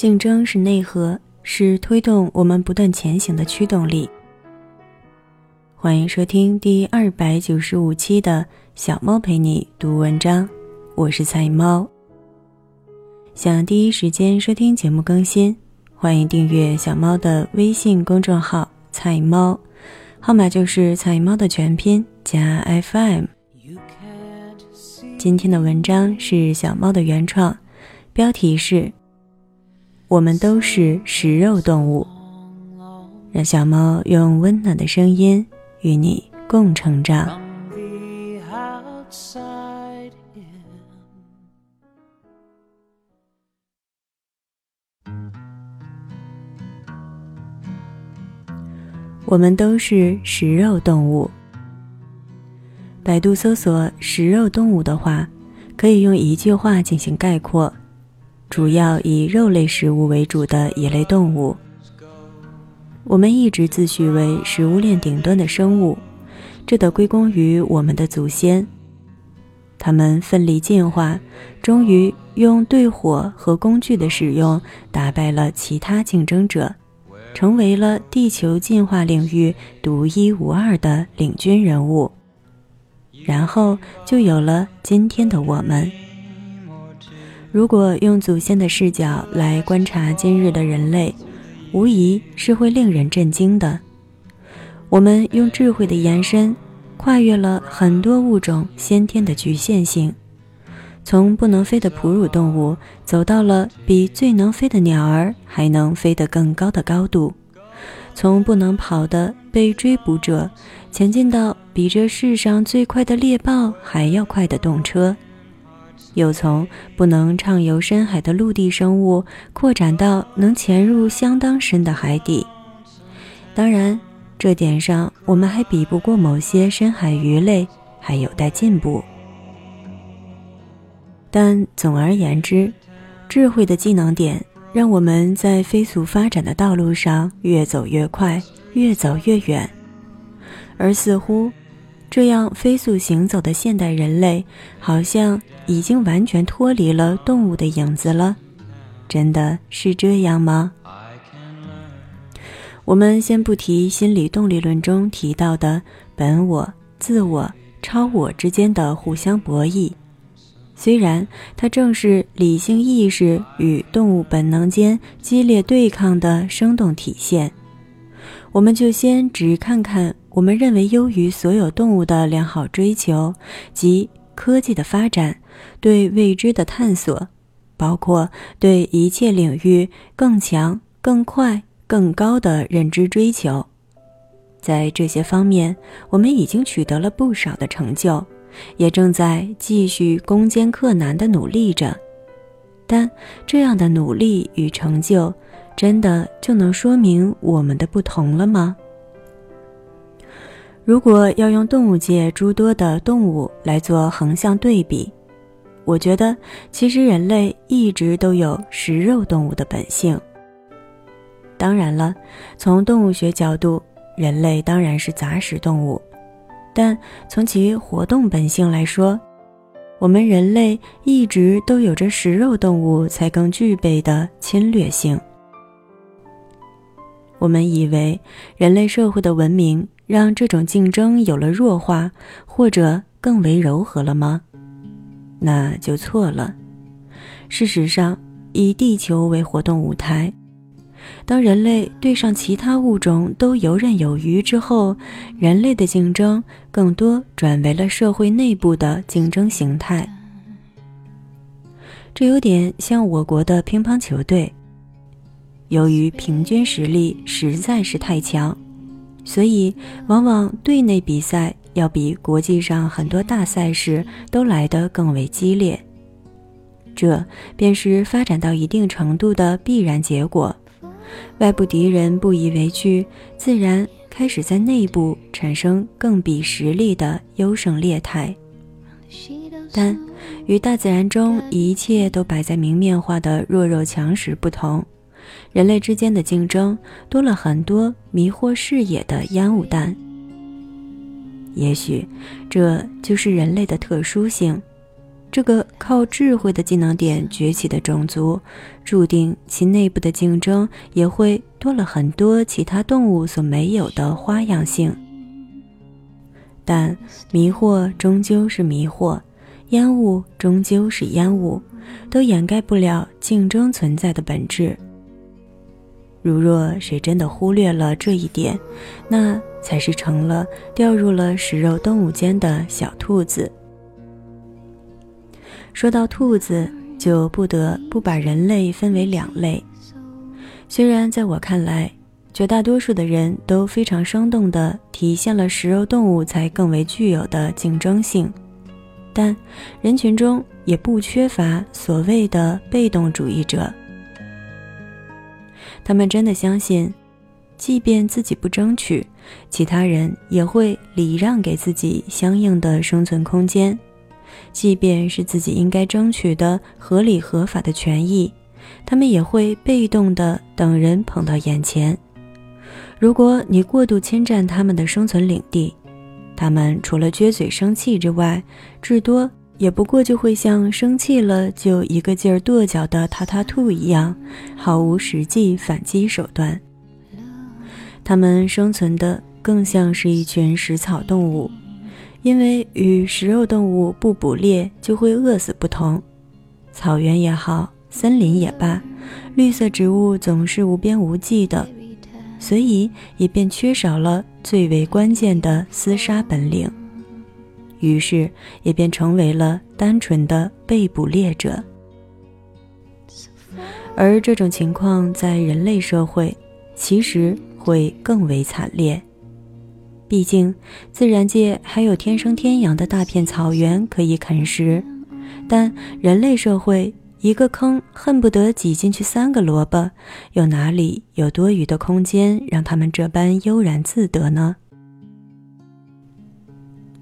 [0.00, 4.08] 竞争是内核，是推动我们不断前行的驱动力。
[5.76, 10.48] 欢迎收听第二百九十五期的小猫陪你读文章，
[10.94, 11.86] 我是菜猫。
[13.34, 15.54] 想第一时间收听节目更新，
[15.94, 19.60] 欢迎订阅小猫的微信公众号“菜猫”，
[20.18, 23.26] 号码就是菜猫的全拼加 FM。
[25.18, 27.54] 今天的文章是小猫的原创，
[28.14, 28.90] 标题是。
[30.10, 32.04] 我们都是食肉动物，
[33.30, 35.46] 让小猫用温暖的声音
[35.82, 37.40] 与你共成长。
[49.26, 51.30] 我们都是食肉动物。
[53.04, 55.28] 百度搜索“食肉动物”的话，
[55.76, 57.72] 可以用一句话进行概括。
[58.50, 61.56] 主要以肉类食物为主的一类动物，
[63.04, 65.96] 我们一直自诩为食物链顶端的生物，
[66.66, 68.66] 这得归功于我们的祖先。
[69.78, 71.18] 他们奋力进化，
[71.62, 76.74] 终于用对火和工具的使用打败了其他竞争者，
[77.32, 82.10] 成为了地球进化领域独一无二的领军人物。
[83.24, 85.88] 然后就有了今天的我们。
[87.52, 91.12] 如果用祖先的视角来观察今日的人类，
[91.72, 93.78] 无疑是会令人震惊的。
[94.88, 96.54] 我们用智慧的延伸，
[96.96, 100.14] 跨越了很多物种先天的局限性，
[101.02, 107.32] 从不能飞的哺乳动物，走到了比最能飞的鸟儿还能飞得更高的高度；
[108.14, 110.48] 从不能跑的被追捕者，
[110.92, 115.16] 前进到比这世上最快的猎豹还要快的动车。
[116.14, 116.66] 又从
[116.96, 122.46] 不能畅游深海的陆地生物扩展到能潜入相当深的海底。
[123.54, 123.98] 当然，
[124.38, 127.66] 这点上我们还比不过某些深海鱼类，
[128.00, 129.02] 还有待进步。
[131.30, 132.72] 但总而言之，
[133.28, 139.68] 智慧的技能点让我们在飞速发展的道路上越走越快，越走越远，
[140.76, 141.50] 而似乎。
[142.12, 144.44] 这样飞速行走的现代人类，
[144.80, 148.34] 好像已经完全脱离了动物的影子了。
[149.08, 150.72] 真的是这样吗？
[152.84, 155.80] 我们先不提心理动力论中提到的
[156.16, 157.48] 本我、自我、
[157.82, 159.92] 超我之间的互相博弈，
[160.74, 161.24] 虽然
[161.56, 167.48] 它正是理性意识与动物本能间激烈对抗的生动体现。
[168.50, 170.12] 我们就先只看看。
[170.30, 173.34] 我们认为优于所有动物的良好追求
[173.74, 175.36] 及科技的发展，
[175.80, 177.28] 对未知的探索，
[177.76, 183.66] 包括对一切领域更强、更快、更高的认知追求，
[184.60, 185.76] 在这些方面，
[186.10, 188.24] 我们已经取得了不少的成就，
[188.76, 191.96] 也正在继续攻坚克难的努力着。
[192.86, 193.10] 但
[193.46, 195.32] 这样的努力与成就，
[195.76, 198.76] 真的就能说明我们的不同了吗？
[200.84, 205.12] 如果要用动物界诸多的动物来做横向对比，
[205.90, 206.36] 我觉得
[206.70, 210.18] 其实人类一直都有食肉动物的本性。
[211.58, 212.14] 当然了，
[212.56, 213.82] 从动物学角度，
[214.16, 216.00] 人类当然是杂食动物，
[216.72, 216.96] 但
[217.28, 219.18] 从其活动本性来说，
[219.98, 225.20] 我们人类一直都有着食肉动物才更具备的侵略性。
[227.40, 228.20] 我们以为
[228.56, 229.88] 人类社会的文明。
[230.10, 232.10] 让这种竞争有了弱化，
[232.44, 234.40] 或者更为柔和了吗？
[235.40, 236.54] 那就错了。
[237.48, 238.16] 事实上，
[238.52, 240.32] 以地球为活动舞台，
[241.24, 244.94] 当人类对上其他物种都游刃有余之后，
[245.38, 250.08] 人类的竞争更多转为了社会内部的竞争形态。
[252.14, 254.52] 这有点像我国的乒乓球队，
[255.68, 258.56] 由于平均实力实在是太强。
[259.24, 259.74] 所以，
[260.06, 265.78] 往往队内比赛要比国际上很多大赛事都来得更为激烈，
[266.94, 267.24] 这
[267.56, 270.54] 便是发展到一定程度的必然结果。
[271.38, 273.04] 外部敌人不以为惧，
[273.36, 278.34] 自然开始在内部产生更比实力的优胜劣汰。
[279.72, 279.96] 但
[280.46, 284.84] 与大自然中一切都摆在明面化的弱肉强食不同。
[285.52, 286.76] 人类之间的竞争
[287.08, 289.94] 多了很多迷惑视野的烟雾弹，
[291.60, 292.08] 也许
[292.48, 294.60] 这就是人类的特殊性。
[295.30, 298.40] 这个靠智慧的技能点崛起的种族，
[298.84, 304.92] 注定其内部的竞争也会多了很多其他动物所没有的花样性。
[306.64, 306.96] 但
[307.30, 309.20] 迷惑终究是迷惑，
[309.68, 311.62] 烟雾终究是烟雾，
[312.08, 314.76] 都掩盖不了竞争存在的本质。
[316.22, 318.58] 如若谁真的忽略了这一点，
[319.08, 323.50] 那才是成了掉入了食肉动物间的小兔子。
[325.72, 329.62] 说到兔子，就不得不把人类分为两类。
[330.68, 331.90] 虽然在我看来，
[332.32, 338.32] 绝大多数的人都非常生动地体现了食肉动物才更为具有的竞争性，
[339.12, 339.34] 但
[339.80, 343.72] 人群中也不缺乏所谓的被动主义者。
[345.90, 346.94] 他们真的相信，
[347.56, 349.04] 即便自己不争取，
[349.48, 353.76] 其他人也会礼让给自己相应的生存空间。
[354.52, 358.32] 即便是自己应该争取的合理合法的权益，
[358.86, 361.98] 他们也会被动的等人捧到眼前。
[363.00, 365.74] 如果你过度侵占他们的生存领地，
[366.36, 368.40] 他们除了撅嘴生气之外，
[368.80, 369.28] 至多
[369.60, 374.16] 也不过就会像生气了就一个劲儿跺脚的塔塔兔一样，
[374.56, 376.58] 毫无实际反击手段。
[378.02, 381.50] 它们生存的更像是一群食草动物。
[382.22, 386.02] 因为与食肉动物不捕猎就会饿死不同，
[386.72, 388.82] 草原也好，森林也罢，
[389.34, 391.68] 绿色植物总是无边无际的，
[392.38, 396.70] 所以也便缺少了最为关键的厮杀本领，
[397.80, 398.30] 于是
[398.62, 401.62] 也便成为了单纯的被捕猎者。
[403.96, 406.34] 而这种情况在人类社会，
[406.74, 409.00] 其实会更为惨烈。
[410.06, 410.54] 毕竟，
[410.90, 414.82] 自然界还有天生天养的大片草原可以啃食，
[415.48, 419.90] 但人类社会一个坑恨不得挤进去三个萝卜，
[420.32, 424.56] 又哪里有多余的空间让他们这般悠然自得呢？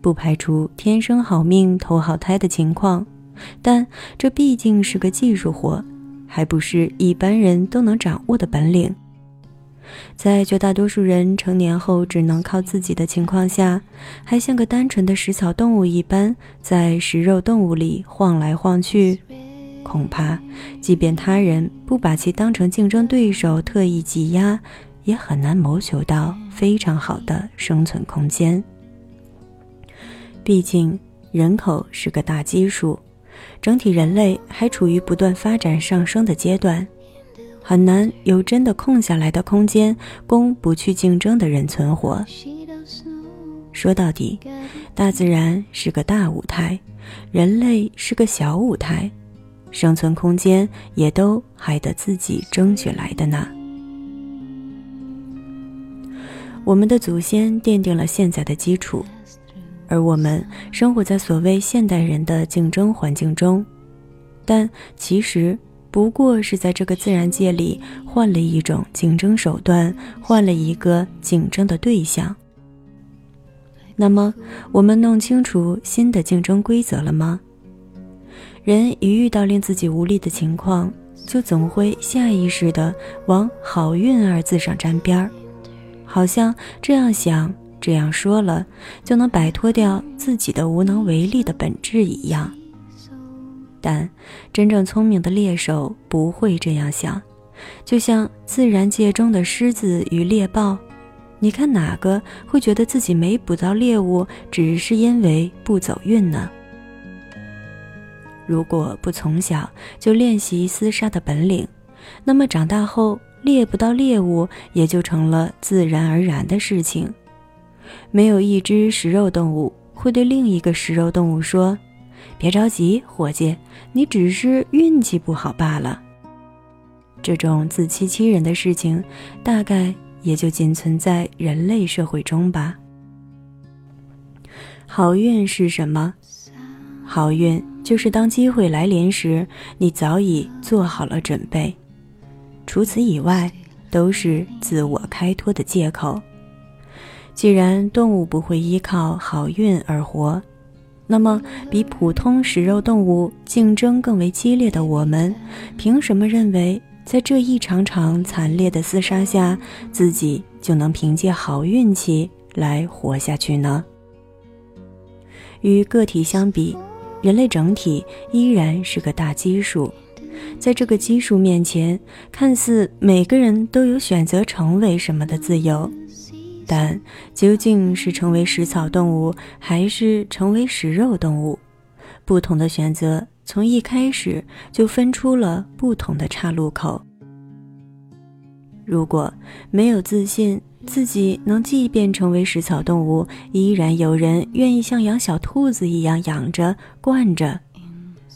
[0.00, 3.06] 不排除天生好命投好胎的情况，
[3.60, 3.86] 但
[4.16, 5.84] 这毕竟是个技术活，
[6.26, 8.94] 还不是一般人都能掌握的本领。
[10.16, 13.80] 在绝大多数人成年后只能靠自己的情况下，
[14.22, 19.18] 还像个单纯的食草动物一般在食肉动物里晃来晃去，
[19.82, 20.38] 恐怕
[20.80, 24.60] 即便他人不把其当成竞争对手特意挤压，
[25.04, 28.62] 也很难谋求到非常好的生存空间。
[30.48, 30.98] 毕竟
[31.30, 32.98] 人口是个大基数，
[33.60, 36.86] 整体人类还处于不断发展上升的阶段。
[37.62, 39.94] 很难有真的空下来的空间
[40.26, 42.24] 供不去竞争的人存活。
[43.72, 44.40] 说到底，
[44.94, 46.80] 大自然是个大舞台，
[47.30, 49.10] 人类是个小舞台，
[49.70, 53.46] 生存空间也都还得自己争取来的呢。
[56.64, 59.04] 我们的祖先奠定了现在的基础，
[59.88, 63.64] 而我们生活在所谓现代人的竞争环境中，
[64.44, 65.58] 但其实。
[65.90, 72.36] 不过是在这个自然界里换了一种竞争手段，换了一个竞争的对象。
[73.96, 74.32] 那么，
[74.70, 77.40] 我们弄清楚新的竞争规则了吗？
[78.64, 80.92] 人一遇到令自己无力的情况，
[81.26, 82.94] 就总会下意识地
[83.26, 85.30] 往“好运”二字上沾边儿，
[86.04, 88.66] 好像这样想、这样说了，
[89.04, 92.52] 就能摆脱掉自己的无能为力的本质一样。
[93.80, 94.08] 但
[94.52, 97.20] 真正聪明的猎手不会这样想，
[97.84, 100.76] 就像自然界中的狮子与猎豹，
[101.38, 106.50] 你看哪个会觉得自己没捕到猎物只是因为不走运呢？
[108.46, 111.68] 如果不从小就练习厮杀的本领，
[112.24, 117.12] 那么长大后猎不到猎物也就成了自然而然的事情。
[118.10, 121.76] 没有一只食肉动物会对另一个食肉动物说。
[122.36, 123.56] 别着急，伙计，
[123.92, 126.00] 你只是运气不好罢了。
[127.20, 129.02] 这种自欺欺人的事情，
[129.42, 129.92] 大概
[130.22, 132.76] 也就仅存在人类社会中吧。
[134.86, 136.14] 好运是什么？
[137.04, 139.46] 好运就是当机会来临时，
[139.78, 141.74] 你早已做好了准备。
[142.66, 143.50] 除此以外，
[143.90, 146.20] 都是自我开脱的借口。
[147.38, 150.42] 既然动物不会依靠好运而活。
[151.06, 151.40] 那么，
[151.70, 155.32] 比普通食肉动物竞争更为激烈的我们，
[155.76, 159.56] 凭什么认为在这一场场惨烈的厮杀下，
[159.92, 163.84] 自己就能凭借好运气来活下去呢？
[165.60, 166.76] 与个体相比，
[167.22, 169.94] 人类整体依然是个大基数。
[170.58, 172.00] 在这个基数面前，
[172.32, 175.88] 看似每个人都有选择成为什么的自由，
[176.68, 177.00] 但
[177.34, 181.58] 究竟是成为食草动物，还是成为食肉动物，
[182.26, 187.02] 不同的选择从一开始就分出了不同的岔路口。
[188.84, 189.32] 如果
[189.70, 197.58] 没有自信，自己能即便成为食草动物，依然有人愿意像养小兔子一样养着、惯着，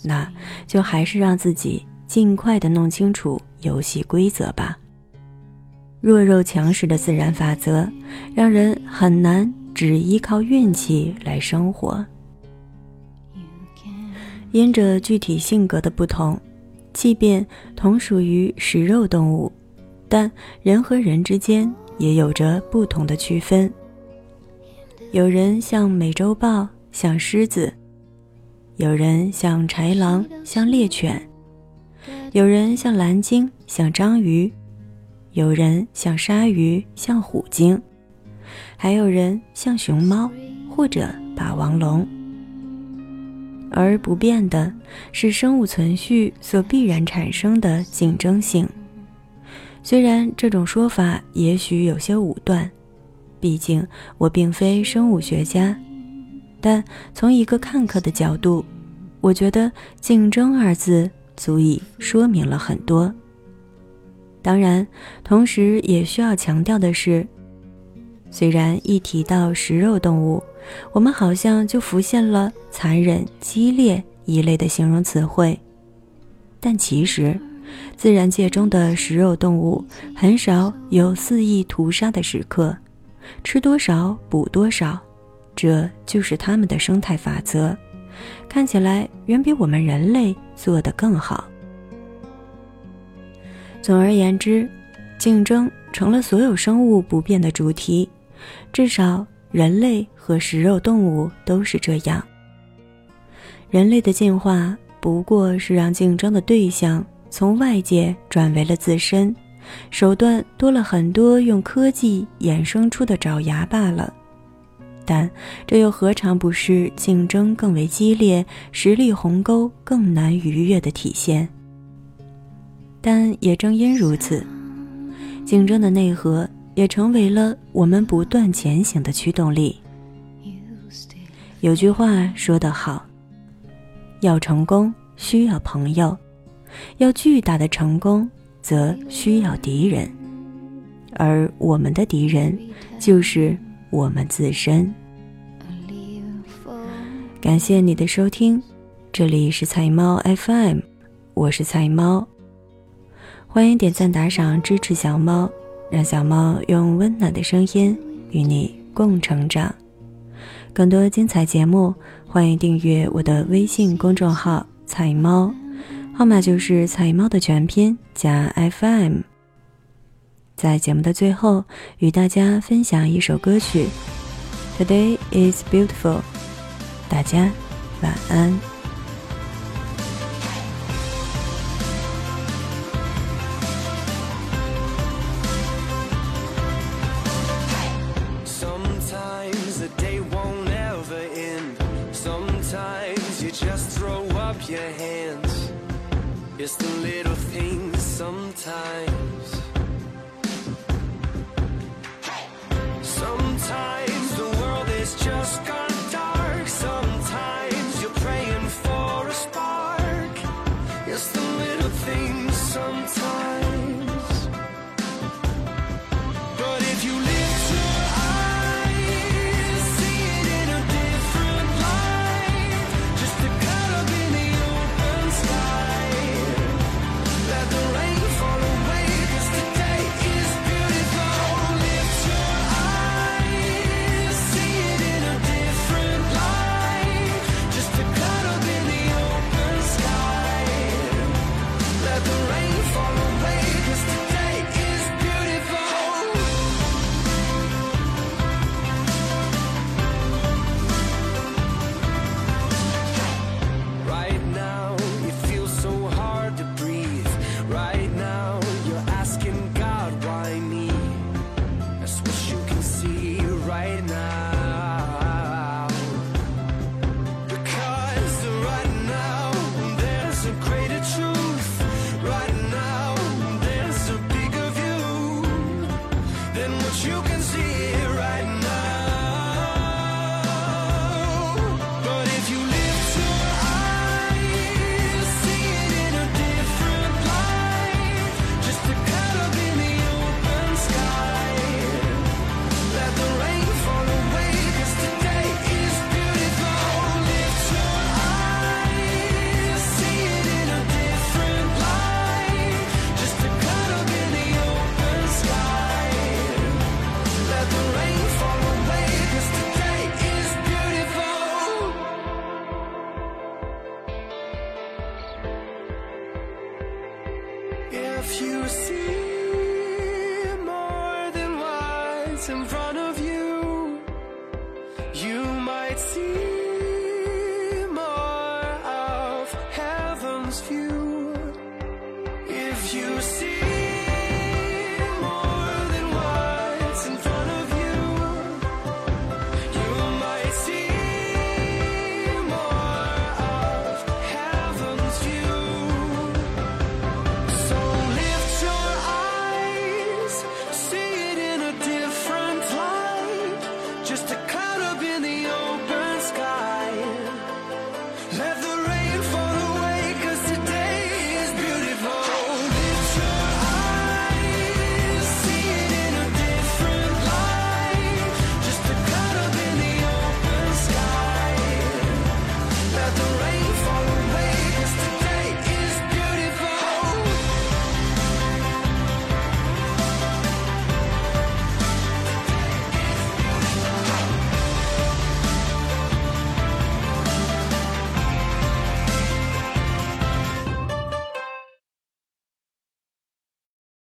[0.03, 0.27] 那
[0.67, 1.87] 就还是让自己。
[2.09, 4.77] 尽快的弄清楚游戏规则吧。
[6.03, 7.89] 弱肉强食的自然法则，
[8.35, 12.05] 让人很难只依靠运气来生活。
[14.51, 16.37] 因着具体性格的不同，
[16.93, 19.51] 即便同属于食肉动物，
[20.09, 20.31] 但
[20.61, 23.73] 人和人之间也有着不同的区分。
[25.13, 27.73] 有人像美洲豹，像狮子；
[28.75, 31.23] 有人像豺狼，像猎犬。
[32.33, 34.51] 有人像蓝鲸，像章鱼；
[35.33, 37.77] 有人像鲨鱼，像虎鲸；
[38.77, 40.31] 还有人像熊猫
[40.69, 42.07] 或者霸王龙。
[43.71, 44.73] 而不变的
[45.11, 48.69] 是生物存续所必然产生的竞争性。
[49.83, 52.71] 虽然这种说法也许有些武断，
[53.41, 53.87] 毕竟
[54.19, 55.75] 我并非生物学家，
[56.61, 56.85] 但
[57.15, 58.65] 从一个看客的角度，
[59.23, 61.11] 我觉得“竞争”二字。
[61.35, 63.13] 足以说明了很多。
[64.43, 64.87] 当然，
[65.23, 67.27] 同时也需要强调的是，
[68.31, 70.43] 虽然一提到食肉动物，
[70.93, 75.59] 我们好像就浮现了残忍、激烈一类的形容词汇，
[76.59, 77.39] 但其实，
[77.97, 79.85] 自然界中的食肉动物
[80.15, 82.77] 很少有肆意屠杀的时刻，
[83.45, 84.99] 吃多少补多少，
[85.55, 87.77] 这就是它们的生态法则。
[88.49, 91.45] 看起来远比我们人类做得更好。
[93.83, 94.69] 总而言之，
[95.19, 98.09] 竞争成了所有生物不变的主题，
[98.73, 102.23] 至少人类和食肉动物都是这样。
[103.71, 109.35] 人类的进化不过是让竞争的对象从外界转为了自身，
[109.91, 114.15] 手段多了很多，用科技衍生出的爪牙罢了。
[115.05, 115.29] 但
[115.67, 121.49] 这又何尝不是竞争更为激烈、实力鸿沟更难逾越的体现？
[123.03, 124.43] 但也正因如此，
[125.45, 129.77] 竞争的内核也成为了我们不断前行的驱动力。
[131.61, 133.05] 有句话说得好
[134.23, 136.17] ：“要成功需要朋友，
[136.97, 138.27] 要巨大的成功
[138.63, 140.11] 则需要敌人，
[141.15, 142.57] 而我们的敌人
[142.99, 143.55] 就是。”
[143.93, 144.91] 我们自身。
[147.43, 148.59] 感谢你的收听，
[149.13, 150.79] 这里是菜猫 FM，
[151.35, 152.27] 我是菜猫。
[153.55, 155.47] 欢迎点赞打赏支持小猫，
[155.91, 157.95] 让小猫用温暖的声音
[158.31, 159.75] 与你共成长。
[160.73, 161.95] 更多精彩节目，
[162.27, 165.53] 欢迎订阅我的微信公众号“菜猫”，
[166.17, 169.19] 号码就是“菜猫”的全拼加 FM。
[170.57, 171.63] 在节目的最后，
[171.99, 173.87] 与大家分享一首歌曲
[174.83, 176.21] 《Today Is Beautiful》，
[177.11, 177.53] 大家
[178.01, 178.72] 晚安。
[330.53, 331.33] lost you
[332.47, 333.72] if you see